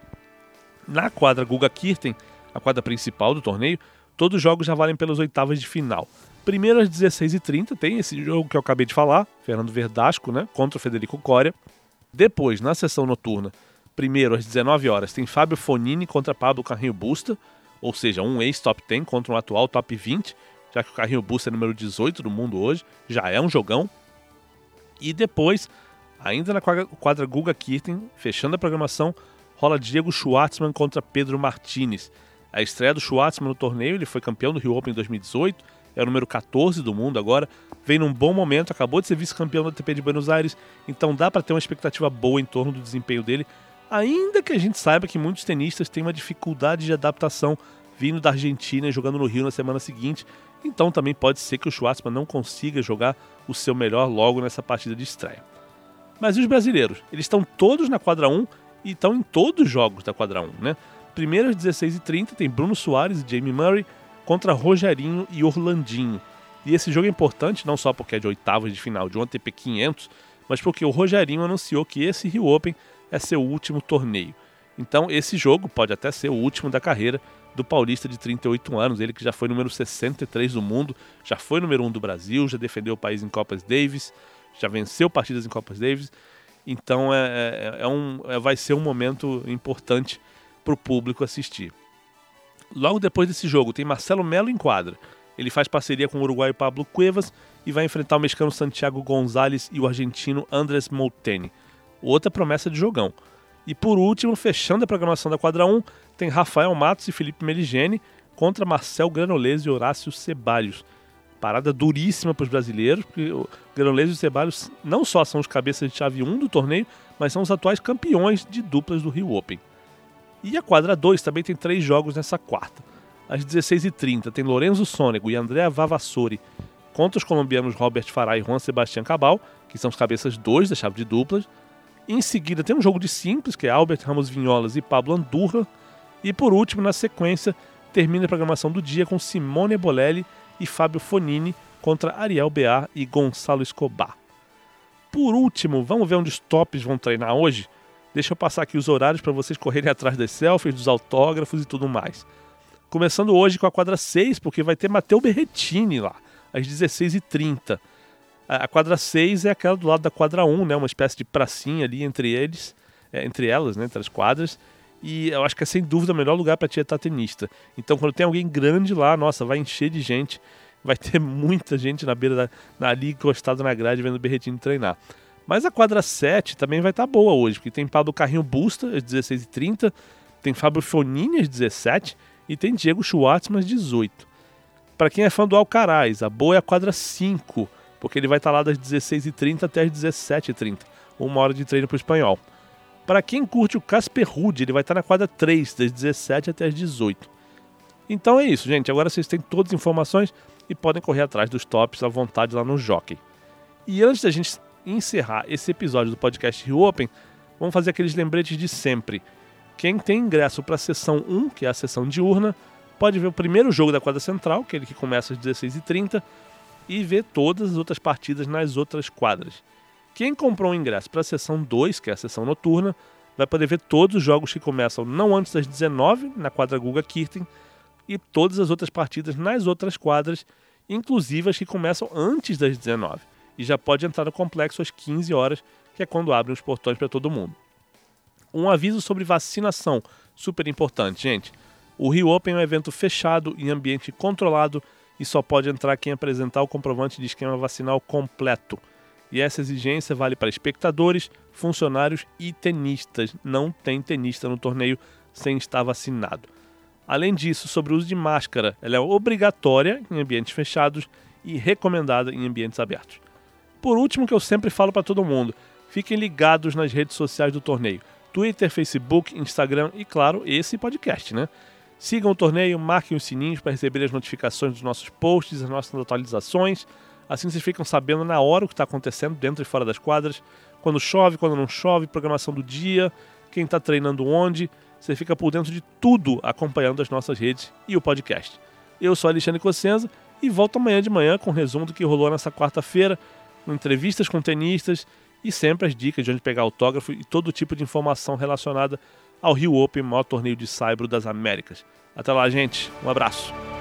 Na 0.86 1.08
quadra 1.08 1.44
Guga 1.44 1.68
Kirten, 1.68 2.14
a 2.54 2.60
quadra 2.60 2.82
principal 2.82 3.34
do 3.34 3.42
torneio, 3.42 3.78
todos 4.16 4.36
os 4.36 4.42
jogos 4.42 4.66
já 4.66 4.74
valem 4.74 4.94
pelas 4.94 5.18
oitavas 5.18 5.60
de 5.60 5.66
final. 5.66 6.08
Primeiro 6.44 6.80
às 6.80 6.88
16h30 6.88 7.76
tem 7.76 7.98
esse 7.98 8.22
jogo 8.22 8.48
que 8.48 8.56
eu 8.56 8.60
acabei 8.60 8.86
de 8.86 8.94
falar, 8.94 9.26
Fernando 9.44 9.72
Verdasco, 9.72 10.30
né, 10.30 10.48
contra 10.52 10.76
o 10.76 10.80
Federico 10.80 11.18
Coria. 11.18 11.54
Depois, 12.12 12.60
na 12.60 12.74
sessão 12.74 13.06
noturna, 13.06 13.50
primeiro 13.96 14.34
às 14.34 14.44
19 14.46 14.88
horas 14.88 15.12
tem 15.12 15.26
Fábio 15.26 15.56
Fonini 15.56 16.06
contra 16.06 16.34
Pablo 16.34 16.62
Carrinho 16.62 16.92
Busta, 16.92 17.36
ou 17.80 17.92
seja, 17.92 18.22
um 18.22 18.40
ex-top 18.40 18.82
10 18.88 19.04
contra 19.04 19.32
um 19.32 19.36
atual 19.36 19.66
top 19.66 19.96
20, 19.96 20.36
já 20.74 20.82
que 20.82 20.90
o 20.90 20.94
Carrinho 20.94 21.22
Busta 21.22 21.50
é 21.50 21.52
número 21.52 21.74
18 21.74 22.22
do 22.22 22.30
mundo 22.30 22.58
hoje, 22.58 22.84
já 23.08 23.28
é 23.28 23.40
um 23.40 23.48
jogão. 23.48 23.88
E 25.00 25.12
depois, 25.12 25.68
ainda 26.18 26.52
na 26.52 26.60
quadra 26.60 27.26
Guga 27.26 27.52
Kirten, 27.52 28.10
fechando 28.16 28.54
a 28.56 28.58
programação, 28.58 29.14
rola 29.56 29.78
Diego 29.78 30.10
Schwartzman 30.10 30.72
contra 30.72 31.02
Pedro 31.02 31.38
Martinez. 31.38 32.10
A 32.54 32.62
estreia 32.62 32.94
do 32.94 33.00
Schwartzman 33.00 33.48
no 33.48 33.54
torneio, 33.54 33.96
ele 33.96 34.06
foi 34.06 34.20
campeão 34.20 34.52
do 34.52 34.60
Rio 34.60 34.76
Open 34.76 34.92
em 34.92 34.94
2018, 34.94 35.64
é 35.96 36.02
o 36.04 36.06
número 36.06 36.24
14 36.24 36.80
do 36.84 36.94
mundo 36.94 37.18
agora, 37.18 37.48
vem 37.84 37.98
num 37.98 38.12
bom 38.12 38.32
momento, 38.32 38.70
acabou 38.70 39.00
de 39.00 39.08
ser 39.08 39.16
vice-campeão 39.16 39.64
do 39.64 39.70
ATP 39.70 39.92
de 39.92 40.00
Buenos 40.00 40.28
Aires, 40.28 40.56
então 40.86 41.12
dá 41.16 41.32
para 41.32 41.42
ter 41.42 41.52
uma 41.52 41.58
expectativa 41.58 42.08
boa 42.08 42.40
em 42.40 42.44
torno 42.44 42.70
do 42.70 42.80
desempenho 42.80 43.24
dele, 43.24 43.44
ainda 43.90 44.40
que 44.40 44.52
a 44.52 44.58
gente 44.58 44.78
saiba 44.78 45.08
que 45.08 45.18
muitos 45.18 45.42
tenistas 45.42 45.88
têm 45.88 46.04
uma 46.04 46.12
dificuldade 46.12 46.86
de 46.86 46.92
adaptação 46.92 47.58
vindo 47.98 48.20
da 48.20 48.30
Argentina 48.30 48.86
e 48.86 48.92
jogando 48.92 49.18
no 49.18 49.26
Rio 49.26 49.42
na 49.42 49.50
semana 49.50 49.80
seguinte, 49.80 50.24
então 50.64 50.92
também 50.92 51.12
pode 51.12 51.40
ser 51.40 51.58
que 51.58 51.68
o 51.68 51.72
Schwartzman 51.72 52.14
não 52.14 52.24
consiga 52.24 52.80
jogar 52.80 53.16
o 53.48 53.54
seu 53.54 53.74
melhor 53.74 54.06
logo 54.06 54.40
nessa 54.40 54.62
partida 54.62 54.94
de 54.94 55.02
estreia. 55.02 55.42
Mas 56.20 56.36
e 56.36 56.40
os 56.40 56.46
brasileiros? 56.46 57.02
Eles 57.12 57.24
estão 57.24 57.42
todos 57.42 57.88
na 57.88 57.98
quadra 57.98 58.28
1 58.28 58.46
e 58.84 58.92
estão 58.92 59.12
em 59.12 59.22
todos 59.22 59.64
os 59.64 59.70
jogos 59.70 60.04
da 60.04 60.14
quadra 60.14 60.40
1, 60.40 60.52
né? 60.60 60.76
Primeiro 61.14 61.50
às 61.50 61.56
16h30 61.56 62.34
tem 62.34 62.50
Bruno 62.50 62.74
Soares 62.74 63.22
e 63.22 63.30
Jamie 63.30 63.52
Murray 63.52 63.86
contra 64.24 64.52
Rogerinho 64.52 65.26
e 65.30 65.44
Orlandinho. 65.44 66.20
E 66.66 66.74
esse 66.74 66.90
jogo 66.90 67.06
é 67.06 67.10
importante 67.10 67.66
não 67.66 67.76
só 67.76 67.92
porque 67.92 68.16
é 68.16 68.18
de 68.18 68.26
oitavas 68.26 68.72
de 68.72 68.80
final 68.80 69.08
de 69.08 69.18
um 69.18 69.22
ATP 69.22 69.52
500, 69.52 70.10
mas 70.48 70.60
porque 70.60 70.84
o 70.84 70.90
Rogerinho 70.90 71.42
anunciou 71.42 71.84
que 71.84 72.02
esse 72.02 72.28
Rio 72.28 72.46
Open 72.46 72.74
é 73.10 73.18
seu 73.18 73.42
último 73.42 73.80
torneio. 73.80 74.34
Então 74.78 75.10
esse 75.10 75.36
jogo 75.36 75.68
pode 75.68 75.92
até 75.92 76.10
ser 76.10 76.30
o 76.30 76.34
último 76.34 76.70
da 76.70 76.80
carreira 76.80 77.20
do 77.54 77.62
paulista 77.62 78.08
de 78.08 78.18
38 78.18 78.76
anos, 78.76 78.98
ele 78.98 79.12
que 79.12 79.22
já 79.22 79.32
foi 79.32 79.46
número 79.46 79.70
63 79.70 80.54
do 80.54 80.60
mundo, 80.60 80.96
já 81.22 81.36
foi 81.36 81.60
número 81.60 81.84
1 81.84 81.92
do 81.92 82.00
Brasil, 82.00 82.48
já 82.48 82.58
defendeu 82.58 82.94
o 82.94 82.96
país 82.96 83.22
em 83.22 83.28
Copas 83.28 83.62
Davis, 83.62 84.12
já 84.58 84.66
venceu 84.66 85.08
partidas 85.08 85.46
em 85.46 85.48
Copas 85.48 85.78
Davis 85.78 86.10
então 86.66 87.12
é, 87.12 87.76
é, 87.78 87.82
é 87.82 87.86
um, 87.86 88.20
é, 88.26 88.38
vai 88.38 88.56
ser 88.56 88.74
um 88.74 88.80
momento 88.80 89.42
importante 89.46 90.20
para 90.64 90.74
o 90.74 90.76
público 90.76 91.22
assistir. 91.22 91.72
Logo 92.74 92.98
depois 92.98 93.28
desse 93.28 93.46
jogo 93.46 93.72
tem 93.72 93.84
Marcelo 93.84 94.24
Melo 94.24 94.48
em 94.48 94.56
quadra. 94.56 94.96
Ele 95.36 95.50
faz 95.50 95.68
parceria 95.68 96.08
com 96.08 96.18
o 96.18 96.22
uruguaio 96.22 96.54
Pablo 96.54 96.84
Cuevas 96.84 97.32
e 97.66 97.72
vai 97.72 97.84
enfrentar 97.84 98.16
o 98.16 98.20
mexicano 98.20 98.50
Santiago 98.50 99.02
Gonzalez 99.02 99.68
e 99.72 99.80
o 99.80 99.86
argentino 99.86 100.46
Andrés 100.50 100.88
Molteni. 100.88 101.52
Outra 102.00 102.30
promessa 102.30 102.70
de 102.70 102.78
jogão. 102.78 103.12
E 103.66 103.74
por 103.74 103.98
último, 103.98 104.36
fechando 104.36 104.84
a 104.84 104.86
programação 104.86 105.30
da 105.30 105.38
quadra 105.38 105.66
1, 105.66 105.82
tem 106.16 106.28
Rafael 106.28 106.74
Matos 106.74 107.08
e 107.08 107.12
Felipe 107.12 107.44
Meligeni 107.44 108.00
contra 108.36 108.64
Marcel 108.64 109.10
Granolese 109.10 109.68
e 109.68 109.70
Horácio 109.70 110.12
Ceballos 110.12 110.84
parada 111.44 111.74
duríssima 111.74 112.32
para 112.32 112.44
os 112.44 112.48
brasileiros, 112.48 113.04
porque 113.04 113.30
o 113.30 113.46
Granollers 113.76 114.08
e 114.08 114.12
o 114.14 114.16
Ceballos 114.16 114.70
não 114.82 115.04
só 115.04 115.26
são 115.26 115.38
os 115.38 115.46
cabeças 115.46 115.92
de 115.92 115.98
chave 115.98 116.22
1 116.22 116.38
do 116.38 116.48
torneio, 116.48 116.86
mas 117.18 117.34
são 117.34 117.42
os 117.42 117.50
atuais 117.50 117.78
campeões 117.78 118.46
de 118.48 118.62
duplas 118.62 119.02
do 119.02 119.10
Rio 119.10 119.30
Open. 119.30 119.60
E 120.44 120.58
a 120.58 120.62
quadra 120.62 120.94
2 120.94 121.22
também 121.22 121.42
tem 121.42 121.56
três 121.56 121.82
jogos 121.82 122.14
nessa 122.14 122.38
quarta. 122.38 122.84
Às 123.26 123.42
16h30 123.46 124.30
tem 124.30 124.44
Lorenzo 124.44 124.84
Sônego 124.84 125.30
e 125.30 125.36
Andrea 125.36 125.70
Vavassori 125.70 126.38
contra 126.92 127.16
os 127.16 127.24
colombianos 127.24 127.74
Robert 127.74 128.04
Farah 128.12 128.36
e 128.36 128.42
Juan 128.42 128.58
Sebastián 128.58 129.02
Cabal, 129.02 129.40
que 129.70 129.78
são 129.78 129.88
os 129.88 129.96
cabeças 129.96 130.36
2 130.36 130.68
da 130.68 130.76
chave 130.76 130.96
de 130.96 131.04
duplas. 131.06 131.48
Em 132.06 132.20
seguida 132.20 132.62
tem 132.62 132.76
um 132.76 132.82
jogo 132.82 133.00
de 133.00 133.08
simples, 133.08 133.56
que 133.56 133.66
é 133.66 133.70
Albert 133.70 134.00
Ramos 134.04 134.28
Vinholas 134.28 134.76
e 134.76 134.82
Pablo 134.82 135.14
Andurra. 135.14 135.66
E 136.22 136.30
por 136.30 136.52
último, 136.52 136.82
na 136.82 136.92
sequência, 136.92 137.56
termina 137.90 138.26
a 138.26 138.28
programação 138.28 138.70
do 138.70 138.82
dia 138.82 139.06
com 139.06 139.18
Simone 139.18 139.78
Bolelli 139.78 140.26
e 140.60 140.66
Fábio 140.66 141.00
Fonini 141.00 141.54
contra 141.80 142.14
Ariel 142.18 142.50
Bear 142.50 142.90
e 142.94 143.06
Gonçalo 143.06 143.62
Escobar. 143.62 144.14
Por 145.10 145.34
último, 145.34 145.82
vamos 145.82 146.06
ver 146.06 146.16
onde 146.16 146.28
os 146.28 146.38
tops 146.38 146.82
vão 146.82 146.98
treinar 146.98 147.34
hoje? 147.34 147.66
Deixa 148.14 148.32
eu 148.32 148.36
passar 148.36 148.62
aqui 148.62 148.78
os 148.78 148.88
horários 148.88 149.20
para 149.20 149.32
vocês 149.32 149.58
correrem 149.58 149.90
atrás 149.90 150.16
das 150.16 150.30
selfies, 150.30 150.74
dos 150.74 150.88
autógrafos 150.88 151.62
e 151.62 151.64
tudo 151.64 151.88
mais. 151.88 152.24
Começando 152.88 153.34
hoje 153.34 153.58
com 153.58 153.66
a 153.66 153.72
quadra 153.72 153.96
6, 153.96 154.38
porque 154.38 154.62
vai 154.62 154.76
ter 154.76 154.88
Matteo 154.88 155.20
Berretini 155.20 156.00
lá, 156.00 156.14
às 156.52 156.66
16h30. 156.66 157.78
A 158.48 158.68
quadra 158.68 158.96
6 158.96 159.46
é 159.46 159.50
aquela 159.50 159.76
do 159.76 159.88
lado 159.88 160.02
da 160.02 160.10
quadra 160.10 160.44
1, 160.44 160.64
né? 160.64 160.76
uma 160.76 160.86
espécie 160.86 161.16
de 161.16 161.24
pracinha 161.24 161.86
ali 161.86 162.04
entre 162.04 162.30
eles, 162.30 162.74
é, 163.12 163.24
entre 163.24 163.48
elas, 163.48 163.76
né? 163.76 163.84
entre 163.84 163.98
as 163.98 164.08
quadras 164.08 164.58
e 165.04 165.28
eu 165.28 165.44
acho 165.44 165.54
que 165.54 165.62
é 165.62 165.66
sem 165.66 165.84
dúvida 165.84 166.14
o 166.14 166.16
melhor 166.16 166.34
lugar 166.34 166.56
para 166.56 166.66
tietar 166.66 166.98
tenista. 166.98 167.48
Então, 167.76 167.98
quando 167.98 168.14
tem 168.14 168.24
alguém 168.24 168.48
grande 168.48 168.94
lá, 168.94 169.14
nossa, 169.18 169.44
vai 169.44 169.58
encher 169.58 169.90
de 169.90 170.00
gente, 170.00 170.40
vai 170.82 170.96
ter 170.96 171.18
muita 171.20 171.76
gente 171.76 172.06
na 172.06 172.14
beira 172.14 172.50
da 172.80 172.88
ali 172.88 173.10
encostado 173.10 173.62
na 173.62 173.74
grade 173.74 174.00
vendo 174.00 174.16
o 174.16 174.18
Berretino 174.18 174.58
treinar. 174.58 174.96
Mas 175.46 175.64
a 175.64 175.70
quadra 175.70 176.00
7 176.00 176.56
também 176.56 176.80
vai 176.80 176.90
estar 176.90 177.06
tá 177.06 177.06
boa 177.06 177.34
hoje, 177.34 177.58
porque 177.58 177.70
tem 177.70 177.86
Pablo 177.86 178.12
Carrinho 178.12 178.42
Busta 178.42 178.88
às 178.96 179.02
16h30, 179.02 179.92
tem 180.42 180.54
Fábio 180.54 180.82
Fonini 180.82 181.40
às 181.40 181.48
17 181.48 182.16
e 182.48 182.56
tem 182.56 182.74
Diego 182.74 183.02
Schwartzman 183.02 183.60
às 183.60 183.66
18. 183.66 184.26
Para 184.96 185.10
quem 185.10 185.24
é 185.24 185.30
fã 185.30 185.46
do 185.46 185.56
Alcaraz, 185.56 186.22
a 186.22 186.30
boa 186.30 186.54
é 186.54 186.58
a 186.58 186.62
quadra 186.62 186.92
5, 186.92 187.68
porque 188.00 188.18
ele 188.18 188.28
vai 188.28 188.38
estar 188.38 188.50
tá 188.50 188.56
lá 188.56 188.62
das 188.62 188.78
16h30 188.78 189.64
até 189.64 189.82
as 189.82 189.90
17h30, 189.90 190.78
uma 191.18 191.40
hora 191.40 191.52
de 191.52 191.64
treino 191.64 191.86
para 191.86 191.94
o 191.94 191.96
espanhol. 191.96 192.38
Para 193.06 193.20
quem 193.20 193.44
curte 193.44 193.76
o 193.76 193.80
Casper 193.80 194.28
Ruud, 194.28 194.62
ele 194.62 194.72
vai 194.72 194.80
estar 194.80 194.94
na 194.94 195.02
quadra 195.02 195.28
3, 195.28 195.74
das 195.74 195.92
17 195.92 196.50
até 196.50 196.66
as 196.66 196.74
18. 196.74 197.28
Então 198.08 198.38
é 198.38 198.44
isso, 198.44 198.68
gente. 198.68 198.90
Agora 198.90 199.10
vocês 199.10 199.26
têm 199.26 199.40
todas 199.40 199.70
as 199.72 199.80
informações 199.80 200.32
e 200.68 200.74
podem 200.74 201.02
correr 201.02 201.22
atrás 201.22 201.50
dos 201.50 201.64
tops 201.64 202.02
à 202.02 202.08
vontade 202.08 202.54
lá 202.54 202.64
no 202.64 202.78
Jockey. 202.78 203.18
E 203.86 204.02
antes 204.02 204.22
da 204.22 204.30
gente 204.30 204.58
encerrar 204.86 205.44
esse 205.48 205.70
episódio 205.70 206.10
do 206.10 206.16
podcast 206.16 206.64
Rio 206.64 206.80
Open, 206.80 207.08
vamos 207.58 207.72
fazer 207.72 207.90
aqueles 207.90 208.14
lembretes 208.14 208.56
de 208.56 208.68
sempre. 208.68 209.22
Quem 209.76 209.98
tem 209.98 210.18
ingresso 210.18 210.62
para 210.62 210.76
a 210.76 210.78
sessão 210.78 211.24
1, 211.28 211.50
que 211.50 211.66
é 211.66 211.68
a 211.68 211.74
sessão 211.74 212.08
diurna, 212.08 212.54
pode 212.98 213.18
ver 213.18 213.26
o 213.26 213.32
primeiro 213.32 213.72
jogo 213.72 213.92
da 213.92 214.00
quadra 214.00 214.20
central, 214.20 214.64
que 214.64 214.76
é 214.76 214.78
ele 214.78 214.86
que 214.86 214.94
começa 214.94 215.32
às 215.32 215.38
16h30, 215.38 216.22
e 216.88 217.02
ver 217.02 217.24
todas 217.24 217.72
as 217.72 217.76
outras 217.76 217.98
partidas 217.98 218.46
nas 218.46 218.76
outras 218.76 219.08
quadras. 219.08 219.62
Quem 220.14 220.34
comprou 220.34 220.72
um 220.72 220.74
ingresso 220.74 221.10
para 221.10 221.22
a 221.22 221.24
sessão 221.24 221.62
2, 221.62 221.98
que 221.98 222.10
é 222.10 222.12
a 222.12 222.16
sessão 222.16 222.44
noturna, 222.44 222.94
vai 223.36 223.46
poder 223.46 223.66
ver 223.66 223.80
todos 223.80 224.16
os 224.16 224.22
jogos 224.22 224.52
que 224.52 224.60
começam 224.60 225.04
não 225.04 225.36
antes 225.36 225.52
das 225.52 225.66
19 225.66 226.32
na 226.36 226.50
quadra 226.50 226.78
Guga 226.78 227.02
Kirten 227.02 227.46
e 228.08 228.16
todas 228.16 228.60
as 228.60 228.70
outras 228.70 228.90
partidas 228.90 229.34
nas 229.34 229.66
outras 229.66 229.96
quadras, 229.96 230.46
inclusive 230.88 231.50
as 231.50 231.58
que 231.58 231.66
começam 231.66 232.08
antes 232.14 232.58
das 232.58 232.78
19. 232.78 233.20
E 233.56 233.64
já 233.64 233.78
pode 233.78 234.04
entrar 234.04 234.24
no 234.24 234.32
complexo 234.32 234.82
às 234.82 234.90
15 234.90 235.32
horas, 235.32 235.64
que 235.94 236.02
é 236.02 236.06
quando 236.06 236.32
abrem 236.32 236.52
os 236.52 236.60
portões 236.60 236.98
para 236.98 237.08
todo 237.08 237.30
mundo. 237.30 237.54
Um 238.52 238.70
aviso 238.70 239.00
sobre 239.00 239.24
vacinação, 239.24 240.02
super 240.34 240.68
importante, 240.68 241.22
gente. 241.22 241.52
O 241.96 242.08
Rio 242.08 242.28
Open 242.28 242.54
é 242.54 242.56
um 242.56 242.60
evento 242.60 242.90
fechado 242.90 243.54
em 243.58 243.70
ambiente 243.70 244.10
controlado 244.10 244.82
e 245.18 245.24
só 245.24 245.42
pode 245.42 245.68
entrar 245.68 245.96
quem 245.96 246.12
apresentar 246.12 246.62
o 246.62 246.68
comprovante 246.68 247.20
de 247.20 247.26
esquema 247.26 247.56
vacinal 247.56 248.00
completo. 248.00 248.78
E 249.30 249.40
essa 249.40 249.60
exigência 249.60 250.14
vale 250.14 250.36
para 250.36 250.48
espectadores, 250.48 251.30
funcionários 251.52 252.26
e 252.38 252.52
tenistas. 252.52 253.34
Não 253.42 253.70
tem 253.70 254.00
tenista 254.00 254.48
no 254.48 254.56
torneio 254.56 254.98
sem 255.32 255.56
estar 255.56 255.82
vacinado. 255.82 256.48
Além 257.06 257.34
disso, 257.34 257.68
sobre 257.68 257.92
o 257.92 257.96
uso 257.96 258.06
de 258.06 258.14
máscara, 258.14 258.76
ela 258.80 258.96
é 258.96 259.00
obrigatória 259.00 260.02
em 260.10 260.20
ambientes 260.20 260.52
fechados 260.52 261.08
e 261.44 261.58
recomendada 261.58 262.32
em 262.32 262.46
ambientes 262.46 262.80
abertos. 262.80 263.20
Por 263.84 263.98
último, 263.98 264.26
que 264.26 264.32
eu 264.32 264.40
sempre 264.40 264.70
falo 264.70 264.90
para 264.90 265.02
todo 265.02 265.22
mundo, 265.22 265.54
fiquem 265.90 266.16
ligados 266.16 266.74
nas 266.74 266.90
redes 266.90 267.14
sociais 267.14 267.52
do 267.52 267.60
torneio: 267.60 268.00
Twitter, 268.32 268.70
Facebook, 268.70 269.38
Instagram 269.38 269.90
e, 269.92 270.06
claro, 270.06 270.42
esse 270.46 270.78
podcast, 270.78 271.34
né? 271.34 271.50
Sigam 271.98 272.30
o 272.30 272.34
torneio, 272.34 272.78
marquem 272.78 273.14
os 273.14 273.24
sininhos 273.24 273.60
para 273.60 273.72
receber 273.72 274.02
as 274.02 274.10
notificações 274.10 274.72
dos 274.72 274.80
nossos 274.80 275.10
posts, 275.10 275.60
as 275.60 275.68
nossas 275.68 276.00
atualizações. 276.00 276.86
Assim 277.28 277.50
vocês 277.50 277.62
ficam 277.62 277.84
sabendo 277.84 278.24
na 278.24 278.40
hora 278.40 278.64
o 278.64 278.68
que 278.68 278.72
está 278.72 278.84
acontecendo 278.84 279.34
dentro 279.34 279.60
e 279.60 279.66
fora 279.66 279.84
das 279.84 279.98
quadras, 279.98 280.42
quando 280.80 280.98
chove, 280.98 281.36
quando 281.36 281.54
não 281.54 281.68
chove, 281.68 282.06
programação 282.06 282.54
do 282.54 282.62
dia, 282.62 283.12
quem 283.50 283.64
está 283.64 283.78
treinando 283.78 284.26
onde. 284.26 284.70
Você 284.98 285.14
fica 285.14 285.36
por 285.36 285.50
dentro 285.50 285.70
de 285.70 285.82
tudo 286.00 286.40
acompanhando 286.42 287.02
as 287.02 287.10
nossas 287.10 287.38
redes 287.38 287.70
e 287.86 287.98
o 287.98 288.00
podcast. 288.00 288.58
Eu 288.98 289.14
sou 289.14 289.28
Alexandre 289.28 289.60
Cossenza 289.60 290.10
e 290.40 290.48
volto 290.48 290.76
amanhã 290.76 291.02
de 291.02 291.10
manhã 291.10 291.36
com 291.36 291.50
um 291.50 291.52
resumo 291.52 291.84
do 291.84 291.92
que 291.92 292.02
rolou 292.02 292.30
nessa 292.30 292.50
quarta-feira, 292.50 293.18
entrevistas 293.72 294.28
com 294.28 294.42
tenistas 294.42 295.06
e 295.42 295.52
sempre 295.52 295.88
as 295.88 295.94
dicas 295.94 296.24
de 296.24 296.30
onde 296.30 296.40
pegar 296.40 296.62
autógrafo 296.62 297.12
e 297.12 297.24
todo 297.24 297.52
tipo 297.52 297.76
de 297.76 297.82
informação 297.82 298.34
relacionada 298.34 298.98
ao 299.40 299.52
Rio 299.52 299.74
Open, 299.74 300.02
maior 300.02 300.24
torneio 300.24 300.56
de 300.56 300.66
saibro 300.66 301.06
das 301.06 301.26
Américas. 301.26 301.84
Até 302.16 302.32
lá, 302.32 302.48
gente. 302.48 302.90
Um 303.04 303.10
abraço. 303.10 303.73